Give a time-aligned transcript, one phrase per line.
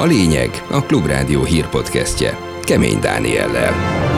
[0.00, 4.09] A lényeg a Klubrádió hírpodcastje Kemény Dániellel.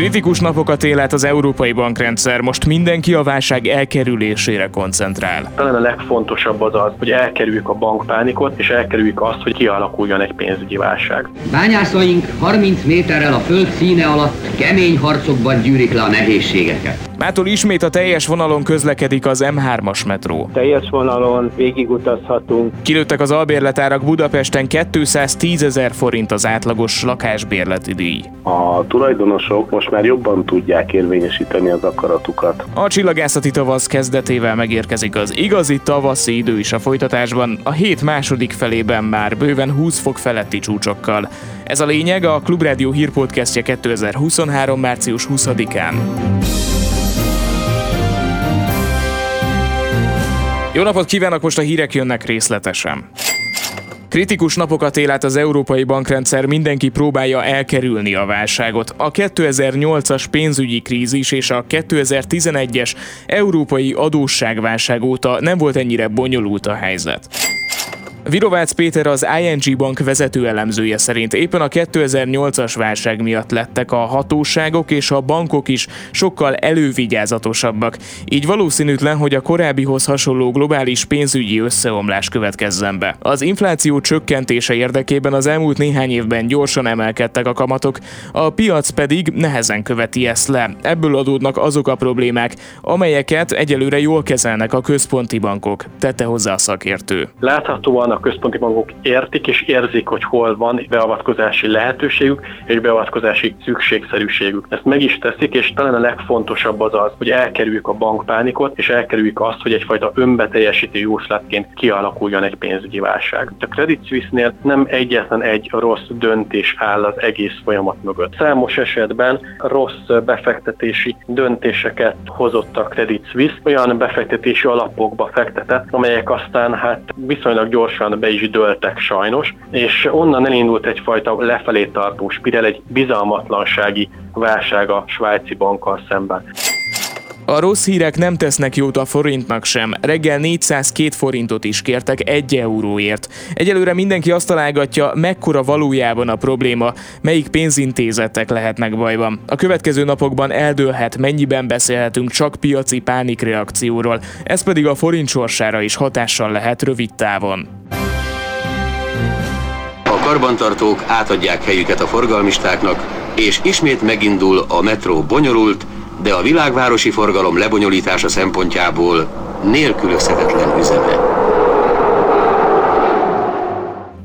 [0.00, 5.52] Kritikus napokat él át az európai bankrendszer, most mindenki a válság elkerülésére koncentrál.
[5.54, 10.32] Talán a legfontosabb az az, hogy elkerüljük a bankpánikot, és elkerüljük azt, hogy kialakuljon egy
[10.32, 11.28] pénzügyi válság.
[11.50, 17.08] Bányászaink 30 méterrel a föld színe alatt kemény harcokban gyűrik le a nehézségeket.
[17.20, 20.50] Mától ismét a teljes vonalon közlekedik az M3-as metró.
[20.52, 22.72] Teljes vonalon végigutazhatunk.
[22.82, 28.22] Kilőttek az albérletárak Budapesten 210 ezer forint az átlagos lakásbérleti díj.
[28.42, 32.64] A tulajdonosok most már jobban tudják érvényesíteni az akaratukat.
[32.74, 38.52] A csillagászati tavasz kezdetével megérkezik az igazi tavaszi idő is a folytatásban, a hét második
[38.52, 41.28] felében már bőven 20 fok feletti csúcsokkal.
[41.64, 44.80] Ez a lényeg a Klubrádió hírpodcastje 2023.
[44.80, 45.94] március 20-án.
[50.72, 53.10] Jó napot kívánok, most a hírek jönnek részletesen.
[54.10, 58.94] Kritikus napokat él át az európai bankrendszer, mindenki próbálja elkerülni a válságot.
[58.96, 62.94] A 2008-as pénzügyi krízis és a 2011-es
[63.26, 67.28] európai adósságválság óta nem volt ennyire bonyolult a helyzet.
[68.28, 73.96] Virovácz Péter az ING Bank vezető elemzője szerint éppen a 2008-as válság miatt lettek a
[73.96, 77.96] hatóságok és a bankok is sokkal elővigyázatosabbak.
[78.24, 83.16] Így valószínűtlen, hogy a korábbihoz hasonló globális pénzügyi összeomlás következzen be.
[83.18, 87.98] Az infláció csökkentése érdekében az elmúlt néhány évben gyorsan emelkedtek a kamatok,
[88.32, 90.70] a piac pedig nehezen követi ezt le.
[90.82, 96.58] Ebből adódnak azok a problémák, amelyeket egyelőre jól kezelnek a központi bankok, tette hozzá a
[96.58, 97.28] szakértő.
[97.40, 104.66] Láthatóan a központi bankok értik és érzik, hogy hol van beavatkozási lehetőségük és beavatkozási szükségszerűségük.
[104.68, 108.88] Ezt meg is teszik, és talán a legfontosabb az az, hogy elkerüljük a bankpánikot, és
[108.88, 113.52] elkerüljük azt, hogy egyfajta önbeteljesítő jóslatként kialakuljon egy pénzügyi válság.
[113.60, 118.34] A Credit Suisse-nél nem egyetlen egy rossz döntés áll az egész folyamat mögött.
[118.38, 126.74] Számos esetben rossz befektetési döntéseket hozott a Credit Suisse, olyan befektetési alapokba fektetett, amelyek aztán
[126.74, 132.64] hát viszonylag gyorsan gyorsan be is dőltek sajnos, és onnan elindult egyfajta lefelé tartó spirál,
[132.64, 136.44] egy bizalmatlansági válság a svájci bankkal szemben.
[137.50, 139.92] A rossz hírek nem tesznek jót a forintnak sem.
[140.00, 143.28] Reggel 402 forintot is kértek egy euróért.
[143.54, 149.40] Egyelőre mindenki azt találgatja, mekkora valójában a probléma, melyik pénzintézetek lehetnek bajban.
[149.46, 155.94] A következő napokban eldőlhet, mennyiben beszélhetünk csak piaci pánikreakcióról, ez pedig a forint sorsára is
[155.94, 157.79] hatással lehet rövid távon
[160.20, 165.86] karbantartók átadják helyüket a forgalmistáknak, és ismét megindul a metró bonyolult,
[166.22, 169.28] de a világvárosi forgalom lebonyolítása szempontjából
[169.64, 171.30] nélkülözhetetlen üzeme.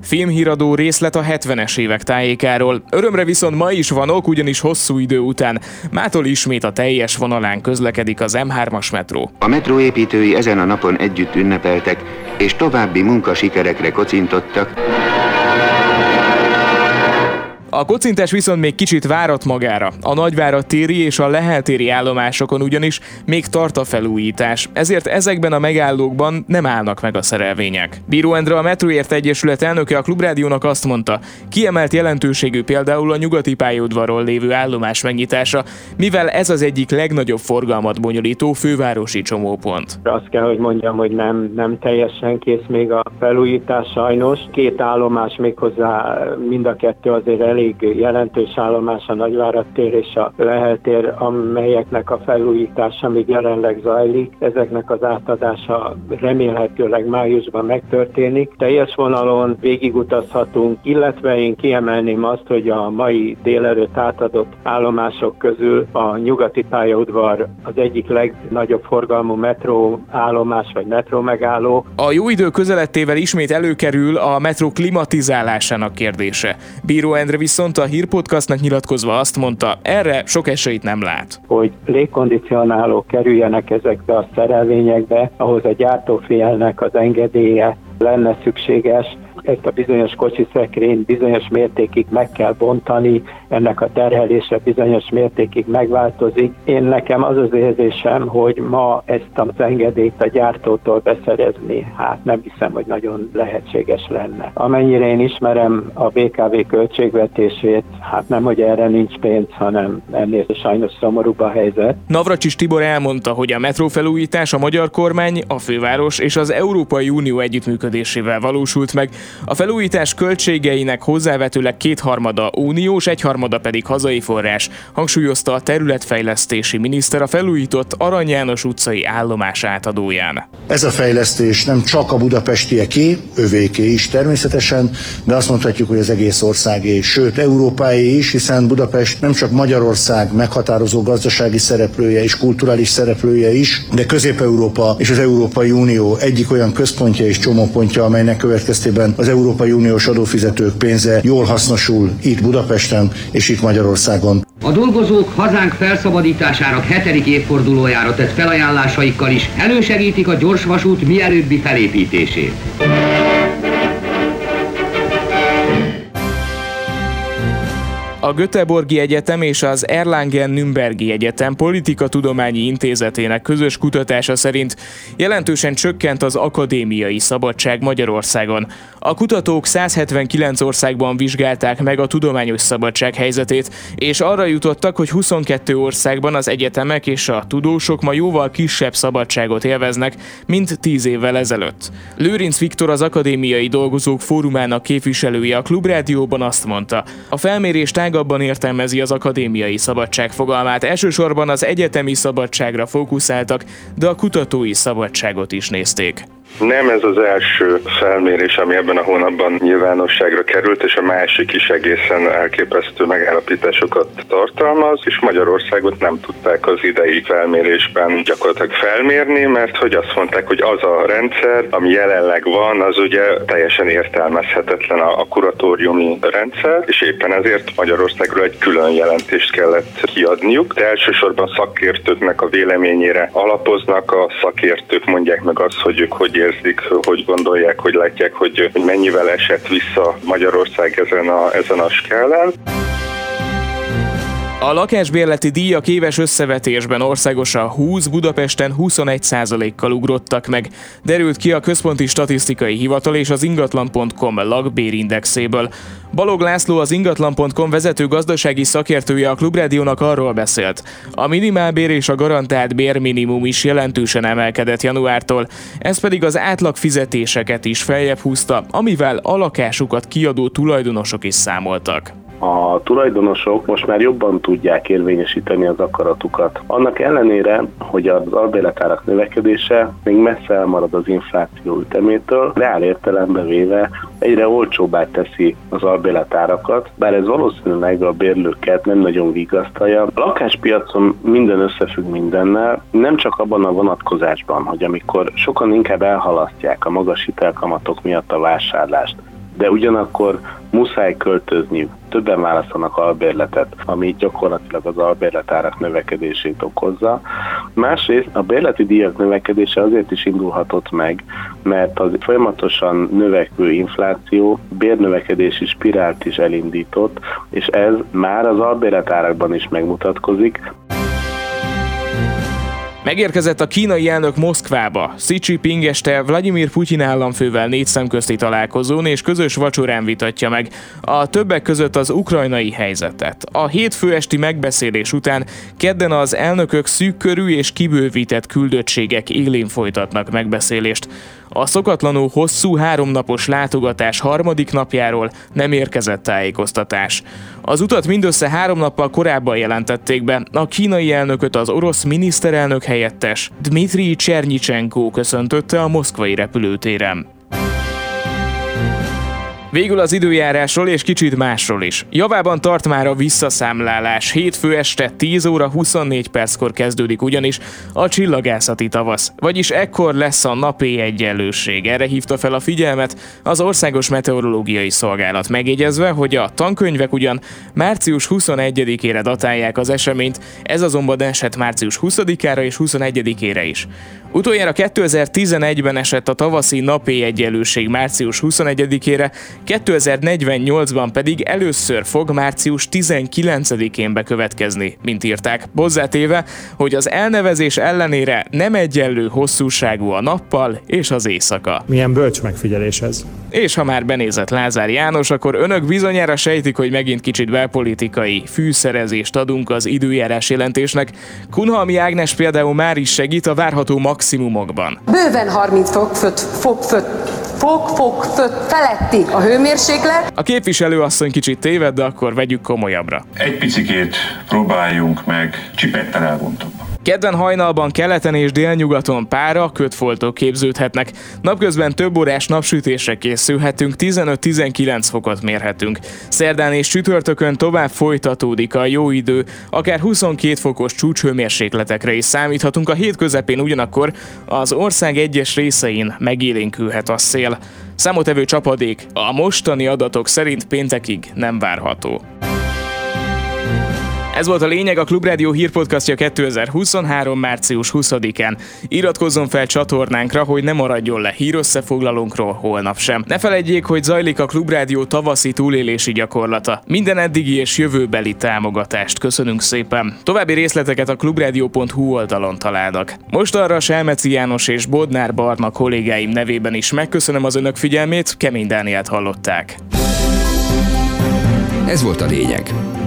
[0.05, 2.83] Filmhíradó részlet a 70-es évek tájékáról.
[2.89, 5.61] Örömre viszont ma is van ok, ugyanis hosszú idő után
[5.91, 9.31] mától ismét a teljes vonalán közlekedik az M3-as metró.
[9.39, 12.03] A metró építői ezen a napon együtt ünnepeltek,
[12.37, 14.73] és további munkasikerekre kocintottak.
[17.77, 19.89] A kocintás viszont még kicsit várat magára.
[20.01, 25.53] A Nagyvárad téri és a Lehel téri állomásokon ugyanis még tart a felújítás, ezért ezekben
[25.53, 28.01] a megállókban nem állnak meg a szerelvények.
[28.09, 31.19] Bíró Endre a Metroért Egyesület elnöke a Klubrádiónak azt mondta,
[31.49, 35.63] kiemelt jelentőségű például a nyugati pályaudvarról lévő állomás megnyitása,
[35.97, 39.99] mivel ez az egyik legnagyobb forgalmat bonyolító fővárosi csomópont.
[40.03, 44.39] Azt kell, hogy mondjam, hogy nem, nem teljesen kész még a felújítás sajnos.
[44.51, 46.19] Két állomás méghozzá
[46.49, 51.13] mind a kettő azért elég elég jelentős állomás a Nagyvárad tér és a Lehel tér,
[51.17, 54.33] amelyeknek a felújítása még jelenleg zajlik.
[54.39, 58.51] Ezeknek az átadása remélhetőleg májusban megtörténik.
[58.57, 66.17] Teljes vonalon végigutazhatunk, illetve én kiemelném azt, hogy a mai délelőtt átadott állomások közül a
[66.17, 71.85] nyugati pályaudvar az egyik legnagyobb forgalmú metró állomás vagy metró megálló.
[71.95, 76.57] A jó idő közelettével ismét előkerül a metró klimatizálásának kérdése.
[76.83, 81.41] Bíró Endre viszont a hírpodcastnak nyilatkozva azt mondta, erre sok esélyt nem lát.
[81.47, 89.71] Hogy légkondicionálók kerüljenek ezekbe a szerelvényekbe, ahhoz a gyártófélnek az engedélye lenne szükséges, ezt a
[89.71, 96.53] bizonyos kocsiszekrényt bizonyos mértékig meg kell bontani, ennek a terhelése bizonyos mértékig megváltozik.
[96.63, 102.41] Én nekem az az érzésem, hogy ma ezt az engedélyt a gyártótól beszerezni, hát nem
[102.43, 104.51] hiszem, hogy nagyon lehetséges lenne.
[104.53, 110.91] Amennyire én ismerem a BKV költségvetését, hát nem, hogy erre nincs pénz, hanem ennél sajnos
[110.99, 111.95] szomorúbb a helyzet.
[112.07, 117.39] Navracsis Tibor elmondta, hogy a metrófelújítás a magyar kormány, a főváros és az Európai Unió
[117.39, 119.09] együttműködésével valósult meg.
[119.45, 127.27] A felújítás költségeinek hozzávetőleg kétharmada uniós, egyharmada pedig hazai forrás, hangsúlyozta a területfejlesztési miniszter a
[127.27, 130.47] felújított Arany János utcai állomás átadóján.
[130.67, 134.89] Ez a fejlesztés nem csak a budapestieké, övéké is természetesen,
[135.23, 140.33] de azt mondhatjuk, hogy az egész országé, sőt Európáé is, hiszen Budapest nem csak Magyarország
[140.33, 146.73] meghatározó gazdasági szereplője és kulturális szereplője is, de Közép-Európa és az Európai Unió egyik olyan
[146.73, 153.49] központja és csomópontja, amelynek következtében az Európai Uniós adófizetők pénze jól hasznosul itt Budapesten és
[153.49, 154.45] itt Magyarországon.
[154.61, 162.53] A dolgozók hazánk felszabadításának hetedik évfordulójára tett felajánlásaikkal is elősegítik a gyorsvasút mielőbbi felépítését.
[168.35, 174.75] Göteborgi Egyetem és az Erlangen-Nürnbergi Egyetem Politikatudományi Intézetének közös kutatása szerint
[175.17, 178.67] jelentősen csökkent az akadémiai szabadság Magyarországon.
[178.99, 185.77] A kutatók 179 országban vizsgálták meg a tudományos szabadság helyzetét, és arra jutottak, hogy 22
[185.77, 190.13] országban az egyetemek és a tudósok ma jóval kisebb szabadságot élveznek,
[190.45, 191.91] mint 10 évvel ezelőtt.
[192.17, 197.91] Lőrinc Viktor az Akadémiai Dolgozók Fórumának képviselője a Klubrádióban azt mondta, a felmérés
[198.25, 203.63] tágabban értelmezi az akadémiai szabadság fogalmát, elsősorban az egyetemi szabadságra fókuszáltak,
[203.95, 206.25] de a kutatói szabadságot is nézték.
[206.59, 211.69] Nem ez az első felmérés, ami ebben a hónapban nyilvánosságra került, és a másik is
[211.69, 219.93] egészen elképesztő megállapításokat tartalmaz, és Magyarországot nem tudták az idei felmérésben gyakorlatilag felmérni, mert hogy
[219.93, 226.17] azt mondták, hogy az a rendszer, ami jelenleg van, az ugye teljesen értelmezhetetlen a, kuratóriumi
[226.21, 233.29] rendszer, és éppen ezért Magyarországról egy külön jelentést kellett kiadniuk, de elsősorban szakértőknek a véleményére
[233.31, 238.69] alapoznak, a szakértők mondják meg azt, hogy ők hogy érzik, hogy gondolják, hogy látják, hogy
[238.85, 242.53] mennyivel esett vissza Magyarország ezen a, ezen a skálán.
[244.65, 250.69] A lakásbérleti díjak éves összevetésben országosan 20, Budapesten 21 kal ugrottak meg,
[251.03, 255.69] derült ki a Központi Statisztikai Hivatal és az ingatlan.com lakbérindexéből.
[256.13, 260.83] Balog László az ingatlan.com vezető gazdasági szakértője a Klubrádiónak arról beszélt.
[261.11, 265.47] A minimálbér és a garantált bérminimum is jelentősen emelkedett januártól,
[265.79, 272.24] ez pedig az átlag fizetéseket is feljebb húzta, amivel a lakásukat kiadó tulajdonosok is számoltak
[272.39, 276.59] a tulajdonosok most már jobban tudják érvényesíteni az akaratukat.
[276.67, 283.89] Annak ellenére, hogy az albérletárak növekedése még messze elmarad az infláció ütemétől, reál értelembe véve
[284.19, 290.03] egyre olcsóbbá teszi az albérletárakat, bár ez valószínűleg a bérlőket nem nagyon vigasztalja.
[290.03, 296.85] A lakáspiacon minden összefügg mindennel, nem csak abban a vonatkozásban, hogy amikor sokan inkább elhalasztják
[296.85, 299.15] a magas hitelkamatok miatt a vásárlást,
[299.57, 300.39] de ugyanakkor
[300.75, 307.21] muszáj költözni, többen választanak albérletet, ami gyakorlatilag az albérletárak növekedését okozza.
[307.73, 311.23] Másrészt a bérleti díjak növekedése azért is indulhatott meg,
[311.63, 317.19] mert az folyamatosan növekvő infláció bérnövekedési spirált is elindított,
[317.49, 320.59] és ez már az albérletárakban is megmutatkozik.
[323.05, 325.13] Megérkezett a kínai elnök Moszkvába.
[325.17, 330.67] Xi Jinping este Vladimir Putyin államfővel négy szemközti találkozón és közös vacsorán vitatja meg
[331.01, 333.43] a többek között az ukrajnai helyzetet.
[333.51, 335.45] A hétfő esti megbeszélés után
[335.77, 341.07] kedden az elnökök szűkkörű és kibővített küldöttségek élén folytatnak megbeszélést.
[341.57, 347.23] A szokatlanul hosszú háromnapos látogatás harmadik napjáról nem érkezett tájékoztatás.
[347.61, 353.51] Az utat mindössze három nappal korábban jelentették be, a kínai elnököt az orosz miniszterelnök helyettes
[353.61, 357.34] Dmitri Csernyicsenko köszöntötte a moszkvai repülőtéren.
[359.75, 362.05] Végül az időjárásról és kicsit másról is.
[362.09, 364.31] Javában tart már a visszaszámlálás.
[364.31, 367.59] Hétfő este 10 óra 24 perckor kezdődik ugyanis
[367.93, 369.31] a csillagászati tavasz.
[369.37, 371.87] Vagyis ekkor lesz a napi egyenlőség.
[371.87, 377.41] Erre hívta fel a figyelmet az Országos Meteorológiai Szolgálat megjegyezve, hogy a tankönyvek ugyan
[377.73, 383.87] március 21-ére datálják az eseményt, ez azonban esett március 20-ára és 21-ére is.
[384.35, 389.31] Utoljára 2011-ben esett a tavaszi napi egyenlőség március 21-ére,
[389.67, 395.67] 2048-ban pedig először fog március 19-én bekövetkezni, mint írták.
[395.75, 401.83] Hozzátéve, hogy az elnevezés ellenére nem egyenlő hosszúságú a nappal és az éjszaka.
[401.85, 403.25] Milyen bölcs megfigyelés ez.
[403.49, 409.35] És ha már benézett Lázár János, akkor önök bizonyára sejtik, hogy megint kicsit belpolitikai fűszerezést
[409.35, 411.09] adunk az időjárás jelentésnek.
[411.51, 414.99] Kunhalmi Ágnes például már is segít a várható maximumokban.
[415.11, 417.05] Bőven 30 fok, fok, fok, fok,
[417.57, 420.31] fok, fok, fok feletti a hőmérséklet.
[420.35, 423.25] A képviselő asszony kicsit téved, de akkor vegyük komolyabbra.
[423.33, 424.15] Egy picikét
[424.47, 426.71] próbáljunk meg csipettel elvontani.
[427.05, 431.11] Kedden hajnalban keleten és délnyugaton pára, kötfoltok képződhetnek.
[431.41, 435.99] Napközben több órás napsütésre készülhetünk, 15-19 fokot mérhetünk.
[436.29, 442.93] Szerdán és csütörtökön tovább folytatódik a jó idő, akár 22 fokos csúcshőmérsékletekre is számíthatunk, a
[442.93, 444.13] hét közepén ugyanakkor
[444.45, 447.57] az ország egyes részein megélénkülhet a szél.
[447.95, 452.21] Számotevő csapadék a mostani adatok szerint péntekig nem várható.
[454.35, 457.39] Ez volt a lényeg a Klubrádió hírpodcastja 2023.
[457.39, 458.57] március 20-án.
[458.87, 463.23] Iratkozzon fel csatornánkra, hogy ne maradjon le hírösszefoglalónkról holnap sem.
[463.27, 466.81] Ne felejtjék, hogy zajlik a Klubrádió tavaszi túlélési gyakorlata.
[466.87, 470.17] Minden eddigi és jövőbeli támogatást köszönünk szépen.
[470.23, 473.15] További részleteket a klubrádió.hu oldalon találnak.
[473.29, 478.67] Most arra Selmeci János és Bodnár Barna kollégáim nevében is megköszönöm az önök figyelmét, Kemény
[478.67, 479.77] Dániát hallották.
[481.87, 482.73] Ez volt a lényeg.